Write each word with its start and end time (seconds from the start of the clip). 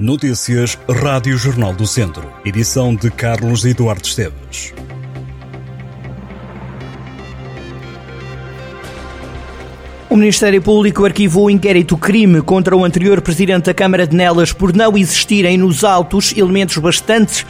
Notícias 0.00 0.78
Rádio 0.88 1.36
Jornal 1.36 1.74
do 1.74 1.84
Centro. 1.84 2.32
Edição 2.44 2.94
de 2.94 3.10
Carlos 3.10 3.64
Eduardo 3.64 4.06
Esteves. 4.06 4.72
O 10.08 10.16
Ministério 10.16 10.62
Público 10.62 11.04
arquivou 11.04 11.46
o 11.46 11.50
inquérito-crime 11.50 12.40
contra 12.42 12.76
o 12.76 12.84
anterior 12.84 13.20
presidente 13.20 13.64
da 13.64 13.74
Câmara 13.74 14.06
de 14.06 14.14
Nelas 14.14 14.52
por 14.52 14.72
não 14.72 14.96
existirem 14.96 15.58
nos 15.58 15.82
autos 15.82 16.32
elementos 16.36 16.78
bastantes 16.78 17.44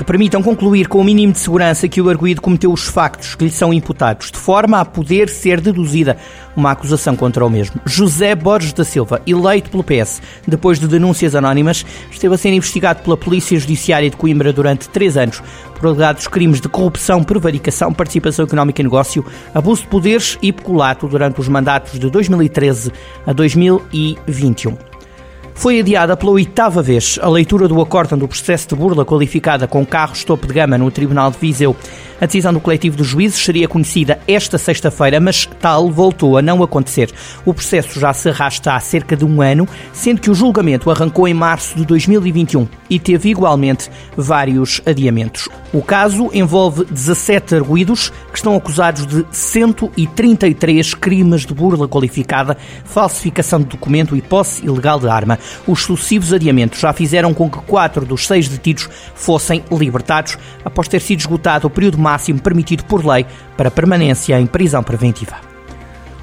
que 0.00 0.04
permitam 0.04 0.42
concluir 0.42 0.88
com 0.88 0.98
o 0.98 1.04
mínimo 1.04 1.34
de 1.34 1.38
segurança 1.38 1.86
que 1.86 2.00
o 2.00 2.08
arguído 2.08 2.40
cometeu 2.40 2.72
os 2.72 2.86
factos 2.86 3.34
que 3.34 3.44
lhe 3.44 3.50
são 3.50 3.70
imputados, 3.70 4.30
de 4.30 4.38
forma 4.38 4.80
a 4.80 4.84
poder 4.84 5.28
ser 5.28 5.60
deduzida 5.60 6.16
uma 6.56 6.70
acusação 6.70 7.14
contra 7.14 7.44
o 7.44 7.50
mesmo. 7.50 7.78
José 7.84 8.34
Borges 8.34 8.72
da 8.72 8.82
Silva, 8.82 9.20
eleito 9.26 9.68
pelo 9.68 9.84
PS 9.84 10.22
depois 10.48 10.80
de 10.80 10.88
denúncias 10.88 11.34
anónimas, 11.34 11.84
esteve 12.10 12.34
a 12.34 12.38
ser 12.38 12.48
investigado 12.48 13.02
pela 13.02 13.14
Polícia 13.14 13.60
Judiciária 13.60 14.08
de 14.08 14.16
Coimbra 14.16 14.54
durante 14.54 14.88
três 14.88 15.18
anos 15.18 15.42
por 15.78 15.88
alegados 15.88 16.26
crimes 16.26 16.62
de 16.62 16.68
corrupção, 16.68 17.22
prevaricação, 17.22 17.92
participação 17.92 18.46
económica 18.46 18.80
e 18.80 18.84
negócio, 18.84 19.22
abuso 19.54 19.82
de 19.82 19.88
poderes 19.88 20.38
e 20.40 20.50
peculato 20.50 21.06
durante 21.08 21.38
os 21.38 21.48
mandatos 21.48 21.98
de 21.98 22.08
2013 22.08 22.90
a 23.26 23.34
2021. 23.34 24.89
Foi 25.54 25.80
adiada 25.80 26.16
pela 26.16 26.32
oitava 26.32 26.82
vez 26.82 27.18
a 27.20 27.28
leitura 27.28 27.68
do 27.68 27.80
acórdão 27.80 28.18
do 28.18 28.26
processo 28.26 28.68
de 28.68 28.74
burla 28.74 29.04
qualificada 29.04 29.66
com 29.66 29.84
carros 29.84 30.24
topo 30.24 30.46
de 30.46 30.54
gama 30.54 30.78
no 30.78 30.90
Tribunal 30.90 31.30
de 31.30 31.38
Viseu. 31.38 31.76
A 32.20 32.26
decisão 32.26 32.52
do 32.52 32.60
coletivo 32.60 32.98
dos 32.98 33.06
juízes 33.06 33.42
seria 33.42 33.66
conhecida 33.66 34.20
esta 34.28 34.58
sexta-feira, 34.58 35.18
mas 35.18 35.48
tal 35.58 35.90
voltou 35.90 36.36
a 36.36 36.42
não 36.42 36.62
acontecer. 36.62 37.10
O 37.46 37.54
processo 37.54 37.98
já 37.98 38.12
se 38.12 38.28
arrasta 38.28 38.74
há 38.74 38.80
cerca 38.80 39.16
de 39.16 39.24
um 39.24 39.40
ano, 39.40 39.66
sendo 39.90 40.20
que 40.20 40.30
o 40.30 40.34
julgamento 40.34 40.90
arrancou 40.90 41.26
em 41.26 41.32
março 41.32 41.74
de 41.76 41.86
2021 41.86 42.68
e 42.90 42.98
teve 42.98 43.30
igualmente 43.30 43.90
vários 44.14 44.82
adiamentos. 44.84 45.48
O 45.72 45.80
caso 45.80 46.28
envolve 46.34 46.84
17 46.84 47.54
arguídos 47.54 48.10
que 48.30 48.36
estão 48.36 48.54
acusados 48.54 49.06
de 49.06 49.24
133 49.30 50.92
crimes 50.94 51.46
de 51.46 51.54
burla 51.54 51.88
qualificada, 51.88 52.54
falsificação 52.84 53.60
de 53.60 53.66
documento 53.66 54.14
e 54.14 54.20
posse 54.20 54.66
ilegal 54.66 55.00
de 55.00 55.08
arma. 55.08 55.38
Os 55.66 55.82
sucessivos 55.82 56.32
adiamentos 56.32 56.80
já 56.80 56.92
fizeram 56.92 57.34
com 57.34 57.50
que 57.50 57.58
quatro 57.60 58.04
dos 58.04 58.26
seis 58.26 58.48
detidos 58.48 58.88
fossem 59.14 59.64
libertados 59.70 60.38
após 60.64 60.88
ter 60.88 61.00
sido 61.00 61.20
esgotado 61.20 61.66
o 61.66 61.70
período 61.70 61.98
máximo 61.98 62.40
permitido 62.40 62.84
por 62.84 63.04
lei 63.04 63.26
para 63.56 63.70
permanência 63.70 64.40
em 64.40 64.46
prisão 64.46 64.82
preventiva. 64.82 65.49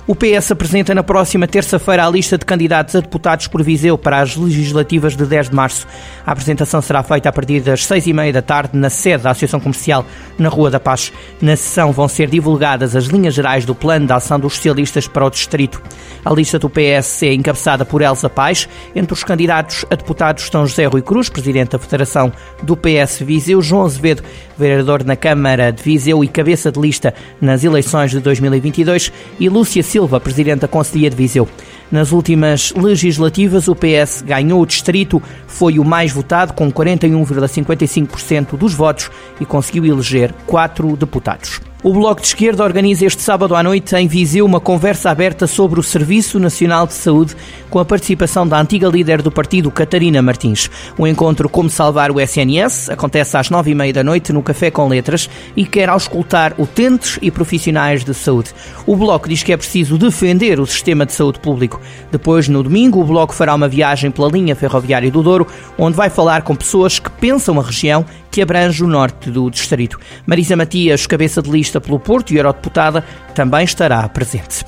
O 0.07 0.15
PS 0.15 0.51
apresenta 0.51 0.95
na 0.95 1.03
próxima 1.03 1.45
terça-feira 1.45 2.05
a 2.05 2.09
lista 2.09 2.37
de 2.37 2.45
candidatos 2.45 2.95
a 2.95 3.01
deputados 3.01 3.47
por 3.47 3.61
Viseu 3.61 3.97
para 3.97 4.21
as 4.21 4.37
legislativas 4.37 5.17
de 5.17 5.25
10 5.25 5.49
de 5.49 5.55
março. 5.55 5.85
A 6.25 6.31
apresentação 6.31 6.81
será 6.81 7.03
feita 7.03 7.27
a 7.27 7.31
partir 7.33 7.59
das 7.59 7.85
seis 7.85 8.07
e 8.07 8.13
meia 8.13 8.31
da 8.31 8.41
tarde 8.41 8.77
na 8.77 8.89
sede 8.89 9.23
da 9.23 9.31
Associação 9.31 9.59
Comercial, 9.59 10.05
na 10.39 10.47
Rua 10.47 10.71
da 10.71 10.79
Paz. 10.79 11.11
Na 11.41 11.57
sessão 11.57 11.91
vão 11.91 12.07
ser 12.07 12.29
divulgadas 12.29 12.95
as 12.95 13.07
linhas 13.07 13.33
gerais 13.33 13.65
do 13.65 13.75
plano 13.75 14.07
de 14.07 14.13
ação 14.13 14.39
dos 14.39 14.53
socialistas 14.53 15.09
para 15.09 15.25
o 15.25 15.29
distrito. 15.29 15.81
A 16.23 16.33
lista 16.33 16.57
do 16.57 16.69
PS 16.69 17.23
é 17.23 17.33
encabeçada 17.33 17.83
por 17.83 18.01
Elsa 18.01 18.29
Paz. 18.29 18.69
Entre 18.95 19.11
os 19.11 19.25
candidatos 19.25 19.83
a 19.91 19.95
deputados 19.95 20.43
estão 20.43 20.65
José 20.65 20.85
Rui 20.85 21.01
Cruz, 21.01 21.27
presidente 21.27 21.71
da 21.71 21.79
Federação 21.79 22.31
do 22.63 22.77
PS 22.77 23.19
Viseu, 23.19 23.61
João 23.61 23.83
Azevedo, 23.83 24.23
vereador 24.57 25.03
na 25.03 25.17
Câmara 25.17 25.69
de 25.69 25.83
Viseu 25.83 26.23
e 26.23 26.29
cabeça 26.29 26.71
de 26.71 26.79
lista 26.79 27.13
nas 27.41 27.65
eleições 27.65 28.11
de 28.11 28.21
2022, 28.21 29.11
e 29.37 29.49
Lúcia 29.49 29.83
Silva, 29.83 29.96
Silva, 29.97 30.19
presidente 30.19 30.59
da 30.59 30.67
Conselhia 30.67 31.09
de 31.09 31.15
Viseu. 31.15 31.49
Nas 31.91 32.11
últimas 32.11 32.71
legislativas, 32.73 33.67
o 33.67 33.75
PS 33.75 34.21
ganhou 34.21 34.61
o 34.61 34.65
distrito, 34.65 35.19
foi 35.47 35.79
o 35.79 35.83
mais 35.83 36.11
votado, 36.11 36.53
com 36.53 36.71
41,55% 36.71 38.55
dos 38.55 38.75
votos 38.75 39.09
e 39.41 39.45
conseguiu 39.45 39.87
eleger 39.87 40.31
quatro 40.45 40.95
deputados. 40.95 41.66
O 41.83 41.93
Bloco 41.93 42.19
de 42.19 42.27
Esquerda 42.27 42.63
organiza 42.63 43.05
este 43.05 43.21
sábado 43.21 43.53
à 43.55 43.61
noite 43.61 43.95
em 43.95 44.07
Viseu 44.07 44.43
uma 44.43 44.59
conversa 44.59 45.11
aberta 45.11 45.45
sobre 45.45 45.79
o 45.79 45.83
Serviço 45.83 46.39
Nacional 46.39 46.87
de 46.87 46.95
Saúde 46.95 47.35
com 47.69 47.77
a 47.77 47.85
participação 47.85 48.47
da 48.47 48.59
antiga 48.59 48.87
líder 48.87 49.21
do 49.21 49.31
partido, 49.31 49.69
Catarina 49.69 50.19
Martins. 50.19 50.71
O 50.97 51.05
encontro 51.05 51.47
Como 51.47 51.69
Salvar 51.69 52.09
o 52.09 52.19
SNS 52.19 52.89
acontece 52.89 53.37
às 53.37 53.51
nove 53.51 53.71
e 53.71 53.75
meia 53.75 53.93
da 53.93 54.03
noite 54.03 54.33
no 54.33 54.41
Café 54.41 54.71
com 54.71 54.87
Letras 54.87 55.29
e 55.55 55.67
quer 55.67 55.87
auscultar 55.87 56.55
utentes 56.57 57.19
e 57.21 57.29
profissionais 57.29 58.03
de 58.03 58.13
saúde. 58.15 58.55
O 58.87 58.95
Bloco 58.95 59.29
diz 59.29 59.43
que 59.43 59.53
é 59.53 59.57
preciso 59.57 59.99
defender 59.99 60.59
o 60.59 60.65
sistema 60.65 61.05
de 61.05 61.13
saúde 61.13 61.39
público. 61.39 61.79
Depois, 62.11 62.47
no 62.47 62.63
domingo, 62.63 62.99
o 62.99 63.05
Bloco 63.05 63.35
fará 63.35 63.53
uma 63.53 63.67
viagem 63.67 64.09
pela 64.09 64.29
linha 64.29 64.55
ferroviária 64.55 65.11
do 65.11 65.21
Douro, 65.21 65.45
onde 65.77 65.95
vai 65.95 66.09
falar 66.09 66.41
com 66.41 66.55
pessoas 66.55 66.97
que 66.97 67.11
pensam 67.11 67.59
a 67.59 67.63
região 67.63 68.03
que 68.37 68.41
abrange 68.43 68.83
o 68.83 68.87
norte 68.87 69.31
do 69.31 69.49
distrito. 69.49 69.97
Marisa 70.23 70.55
Matias, 70.55 71.07
cabeça 71.07 71.41
de 71.41 71.49
lista 71.49 71.81
pelo 71.81 71.99
Porto 71.99 72.31
e 72.31 72.37
eurodeputada, 72.37 73.03
também 73.33 73.63
estará 73.63 74.07
presente. 74.07 74.63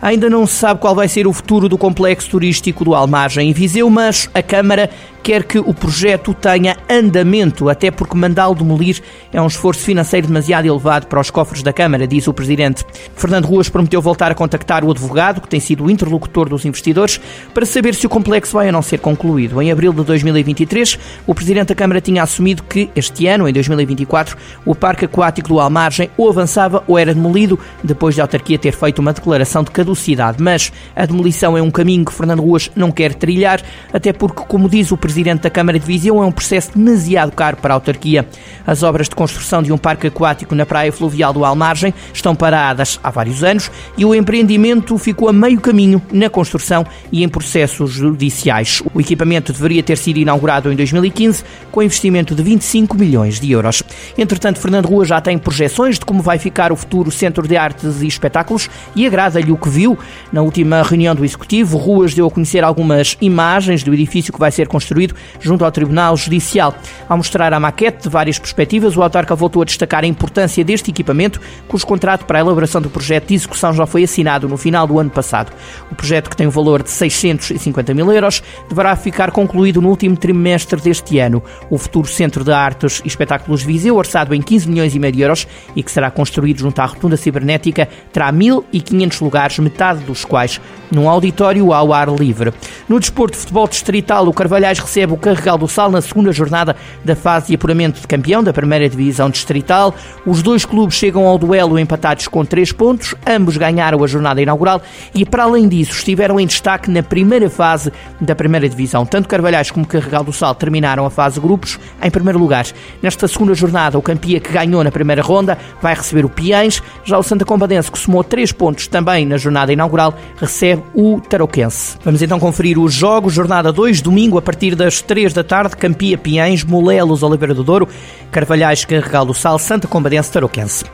Ainda 0.00 0.30
não 0.30 0.46
se 0.46 0.54
sabe 0.54 0.78
qual 0.78 0.94
vai 0.94 1.08
ser 1.08 1.26
o 1.26 1.32
futuro 1.32 1.68
do 1.68 1.76
complexo 1.76 2.30
turístico 2.30 2.84
do 2.84 2.94
Almagem 2.94 3.50
em 3.50 3.52
Viseu, 3.52 3.90
mas 3.90 4.30
a 4.32 4.40
Câmara 4.40 4.88
quer 5.22 5.44
que 5.44 5.58
o 5.58 5.74
projeto 5.74 6.34
tenha 6.34 6.76
andamento, 6.88 7.68
até 7.68 7.90
porque 7.90 8.16
mandá-lo 8.16 8.54
demolir 8.54 9.00
é 9.32 9.40
um 9.40 9.46
esforço 9.46 9.80
financeiro 9.82 10.26
demasiado 10.26 10.66
elevado 10.66 11.06
para 11.06 11.20
os 11.20 11.30
cofres 11.30 11.62
da 11.62 11.72
Câmara, 11.72 12.06
diz 12.06 12.26
o 12.26 12.32
Presidente. 12.32 12.84
Fernando 13.14 13.46
Ruas 13.46 13.68
prometeu 13.68 14.00
voltar 14.00 14.30
a 14.30 14.34
contactar 14.34 14.84
o 14.84 14.90
advogado, 14.90 15.40
que 15.40 15.48
tem 15.48 15.60
sido 15.60 15.84
o 15.84 15.90
interlocutor 15.90 16.48
dos 16.48 16.64
investidores, 16.64 17.20
para 17.52 17.66
saber 17.66 17.94
se 17.94 18.06
o 18.06 18.08
complexo 18.08 18.54
vai 18.54 18.66
ou 18.66 18.72
não 18.72 18.82
ser 18.82 18.98
concluído. 18.98 19.60
Em 19.60 19.70
abril 19.70 19.92
de 19.92 20.02
2023, 20.02 20.98
o 21.26 21.34
Presidente 21.34 21.68
da 21.68 21.74
Câmara 21.74 22.00
tinha 22.00 22.22
assumido 22.22 22.62
que 22.62 22.90
este 22.96 23.26
ano, 23.26 23.48
em 23.48 23.52
2024, 23.52 24.36
o 24.64 24.74
Parque 24.74 25.04
Aquático 25.04 25.48
do 25.48 25.60
Almargem 25.60 26.10
ou 26.16 26.28
avançava 26.28 26.82
ou 26.86 26.98
era 26.98 27.14
demolido, 27.14 27.58
depois 27.82 28.14
de 28.14 28.20
a 28.20 28.24
autarquia 28.24 28.58
ter 28.58 28.72
feito 28.72 28.98
uma 29.00 29.12
declaração 29.12 29.62
de 29.62 29.70
caducidade. 29.70 30.42
Mas 30.42 30.72
a 30.96 31.06
demolição 31.06 31.56
é 31.56 31.62
um 31.62 31.70
caminho 31.70 32.04
que 32.04 32.12
Fernando 32.12 32.40
Ruas 32.40 32.70
não 32.74 32.90
quer 32.90 33.14
trilhar, 33.14 33.62
até 33.92 34.12
porque, 34.12 34.42
como 34.48 34.68
diz 34.68 34.90
o 34.90 34.96
Presidente, 34.96 35.09
Presidente 35.10 35.40
da 35.40 35.50
Câmara 35.50 35.76
de 35.76 35.84
Viseu 35.84 36.22
é 36.22 36.24
um 36.24 36.30
processo 36.30 36.70
demasiado 36.72 37.32
caro 37.32 37.56
para 37.56 37.74
a 37.74 37.76
autarquia. 37.76 38.24
As 38.64 38.84
obras 38.84 39.08
de 39.08 39.16
construção 39.16 39.60
de 39.60 39.72
um 39.72 39.76
parque 39.76 40.06
aquático 40.06 40.54
na 40.54 40.64
praia 40.64 40.92
fluvial 40.92 41.32
do 41.32 41.44
Almargem 41.44 41.92
estão 42.14 42.32
paradas 42.32 43.00
há 43.02 43.10
vários 43.10 43.42
anos 43.42 43.68
e 43.98 44.04
o 44.04 44.14
empreendimento 44.14 44.96
ficou 44.98 45.28
a 45.28 45.32
meio 45.32 45.60
caminho 45.60 46.00
na 46.12 46.30
construção 46.30 46.86
e 47.10 47.24
em 47.24 47.28
processos 47.28 47.90
judiciais. 47.90 48.84
O 48.94 49.00
equipamento 49.00 49.52
deveria 49.52 49.82
ter 49.82 49.98
sido 49.98 50.18
inaugurado 50.18 50.70
em 50.72 50.76
2015 50.76 51.42
com 51.72 51.82
investimento 51.82 52.32
de 52.32 52.44
25 52.44 52.96
milhões 52.96 53.40
de 53.40 53.50
euros. 53.50 53.82
Entretanto, 54.16 54.60
Fernando 54.60 54.86
Rua 54.86 55.04
já 55.04 55.20
tem 55.20 55.36
projeções 55.38 55.98
de 55.98 56.04
como 56.04 56.22
vai 56.22 56.38
ficar 56.38 56.70
o 56.70 56.76
futuro 56.76 57.10
Centro 57.10 57.48
de 57.48 57.56
Artes 57.56 58.00
e 58.00 58.06
Espetáculos 58.06 58.70
e 58.94 59.04
agrada-lhe 59.08 59.50
o 59.50 59.56
que 59.56 59.68
viu. 59.68 59.98
Na 60.32 60.42
última 60.42 60.84
reunião 60.84 61.16
do 61.16 61.24
Executivo, 61.24 61.78
Ruas 61.78 62.14
deu 62.14 62.28
a 62.28 62.30
conhecer 62.30 62.62
algumas 62.62 63.16
imagens 63.20 63.82
do 63.82 63.92
edifício 63.92 64.32
que 64.32 64.38
vai 64.38 64.52
ser 64.52 64.68
construído 64.68 64.99
junto 65.40 65.64
ao 65.64 65.72
Tribunal 65.72 66.16
Judicial. 66.16 66.74
Ao 67.08 67.16
mostrar 67.16 67.52
a 67.52 67.60
maquete 67.60 68.04
de 68.04 68.08
várias 68.08 68.38
perspectivas, 68.38 68.96
o 68.96 69.02
autarca 69.02 69.34
voltou 69.34 69.62
a 69.62 69.64
destacar 69.64 70.04
a 70.04 70.06
importância 70.06 70.64
deste 70.64 70.90
equipamento, 70.90 71.40
cujo 71.68 71.86
contrato 71.86 72.24
para 72.24 72.38
a 72.38 72.40
elaboração 72.40 72.80
do 72.80 72.90
projeto 72.90 73.28
de 73.28 73.34
execução 73.34 73.72
já 73.72 73.86
foi 73.86 74.04
assinado 74.04 74.48
no 74.48 74.56
final 74.56 74.86
do 74.86 74.98
ano 74.98 75.10
passado. 75.10 75.52
O 75.90 75.94
projeto, 75.94 76.30
que 76.30 76.36
tem 76.36 76.46
um 76.46 76.50
valor 76.50 76.82
de 76.82 76.90
650 76.90 77.94
mil 77.94 78.12
euros, 78.12 78.42
deverá 78.68 78.94
ficar 78.96 79.30
concluído 79.30 79.80
no 79.80 79.88
último 79.88 80.16
trimestre 80.16 80.80
deste 80.80 81.18
ano. 81.18 81.42
O 81.68 81.78
futuro 81.78 82.08
Centro 82.08 82.44
de 82.44 82.52
Artes 82.52 83.00
e 83.04 83.08
Espetáculos 83.08 83.62
Viseu, 83.62 83.96
orçado 83.96 84.34
em 84.34 84.42
15 84.42 84.68
milhões 84.68 84.94
e 84.94 84.98
meio 84.98 85.12
de 85.12 85.20
euros 85.20 85.46
e 85.74 85.82
que 85.82 85.90
será 85.90 86.10
construído 86.10 86.58
junto 86.58 86.80
à 86.80 86.86
rotunda 86.86 87.16
cibernética, 87.16 87.88
terá 88.12 88.32
1.500 88.32 89.22
lugares, 89.22 89.58
metade 89.58 90.04
dos 90.04 90.24
quais 90.24 90.60
num 90.90 91.08
auditório 91.08 91.72
ao 91.72 91.92
ar 91.92 92.08
livre. 92.08 92.52
No 92.88 92.98
desporto 92.98 93.34
de 93.34 93.40
futebol 93.40 93.68
distrital, 93.68 94.26
o 94.26 94.32
Carvalhais 94.32 94.78
recebe 94.90 95.12
o 95.12 95.16
Carregal 95.16 95.56
do 95.56 95.68
Sal 95.68 95.88
na 95.88 96.00
segunda 96.00 96.32
jornada 96.32 96.74
da 97.04 97.14
fase 97.14 97.46
de 97.46 97.54
apuramento 97.54 98.00
de 98.00 98.08
campeão 98.08 98.42
da 98.42 98.52
primeira 98.52 98.88
divisão 98.88 99.30
distrital. 99.30 99.94
Os 100.26 100.42
dois 100.42 100.64
clubes 100.64 100.96
chegam 100.96 101.28
ao 101.28 101.38
duelo 101.38 101.78
empatados 101.78 102.26
com 102.26 102.44
três 102.44 102.72
pontos, 102.72 103.14
ambos 103.24 103.56
ganharam 103.56 104.02
a 104.02 104.06
jornada 104.08 104.42
inaugural 104.42 104.82
e, 105.14 105.24
para 105.24 105.44
além 105.44 105.68
disso, 105.68 105.92
estiveram 105.92 106.40
em 106.40 106.46
destaque 106.46 106.90
na 106.90 107.04
primeira 107.04 107.48
fase 107.48 107.92
da 108.20 108.34
primeira 108.34 108.68
divisão. 108.68 109.06
Tanto 109.06 109.28
Carvalhais 109.28 109.70
como 109.70 109.86
Carregal 109.86 110.24
do 110.24 110.32
Sal 110.32 110.56
terminaram 110.56 111.06
a 111.06 111.10
fase 111.10 111.38
grupos 111.38 111.78
em 112.02 112.10
primeiro 112.10 112.40
lugar. 112.40 112.66
Nesta 113.00 113.28
segunda 113.28 113.54
jornada, 113.54 113.96
o 113.96 114.02
campeão 114.02 114.40
que 114.40 114.52
ganhou 114.52 114.82
na 114.82 114.90
primeira 114.90 115.22
ronda 115.22 115.56
vai 115.80 115.94
receber 115.94 116.24
o 116.24 116.28
Piães, 116.28 116.82
já 117.04 117.16
o 117.16 117.22
Santa 117.22 117.44
Combadense, 117.44 117.92
que 117.92 117.98
somou 117.98 118.24
três 118.24 118.50
pontos 118.50 118.88
também 118.88 119.24
na 119.24 119.36
jornada 119.36 119.72
inaugural, 119.72 120.12
recebe 120.36 120.82
o 120.94 121.20
Tarouquense. 121.20 121.96
Vamos 122.04 122.22
então 122.22 122.40
conferir 122.40 122.76
os 122.76 122.92
jogos, 122.92 123.32
jornada 123.32 123.72
2, 123.72 124.02
domingo 124.02 124.36
a 124.36 124.42
partir 124.42 124.74
das 124.80 125.02
3 125.02 125.34
da 125.34 125.44
tarde, 125.44 125.76
Campia 125.76 126.16
Piães, 126.16 126.64
Molelos, 126.64 127.22
Oliveira 127.22 127.52
do 127.52 127.62
Douro, 127.62 127.86
Carvalhais, 128.32 128.82
Carregal 128.82 129.32
Sal, 129.34 129.58
Santa 129.58 129.86
Combadense, 129.86 130.32
Tarouquense. 130.32 130.86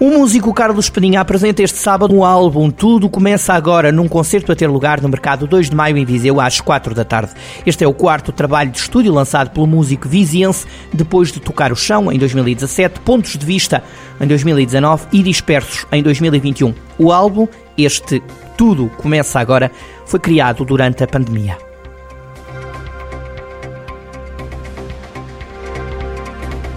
O 0.00 0.10
músico 0.10 0.54
Carlos 0.54 0.88
Peninha 0.88 1.20
apresenta 1.20 1.62
este 1.62 1.76
sábado 1.76 2.14
um 2.14 2.24
álbum 2.24 2.70
Tudo 2.70 3.10
Começa 3.10 3.52
Agora, 3.52 3.92
num 3.92 4.08
concerto 4.08 4.52
a 4.52 4.56
ter 4.56 4.68
lugar 4.68 5.02
no 5.02 5.08
Mercado 5.10 5.46
2 5.46 5.68
de 5.68 5.76
Maio 5.76 5.98
em 5.98 6.04
Viseu 6.06 6.40
às 6.40 6.62
4 6.62 6.94
da 6.94 7.04
tarde. 7.04 7.32
Este 7.66 7.84
é 7.84 7.86
o 7.86 7.92
quarto 7.92 8.32
trabalho 8.32 8.70
de 8.70 8.78
estúdio 8.78 9.12
lançado 9.12 9.50
pelo 9.50 9.66
músico 9.66 10.08
viziense 10.08 10.66
depois 10.90 11.30
de 11.30 11.38
Tocar 11.38 11.72
o 11.72 11.76
Chão 11.76 12.10
em 12.10 12.18
2017, 12.18 13.00
Pontos 13.00 13.36
de 13.36 13.44
Vista 13.44 13.84
em 14.18 14.26
2019 14.26 15.08
e 15.12 15.22
Dispersos 15.22 15.86
em 15.92 16.02
2021. 16.02 16.74
O 16.98 17.12
álbum, 17.12 17.46
este 17.76 18.22
Tudo 18.56 18.90
Começa 18.96 19.38
Agora, 19.38 19.70
foi 20.06 20.20
criado 20.20 20.64
durante 20.64 21.04
a 21.04 21.06
pandemia. 21.06 21.65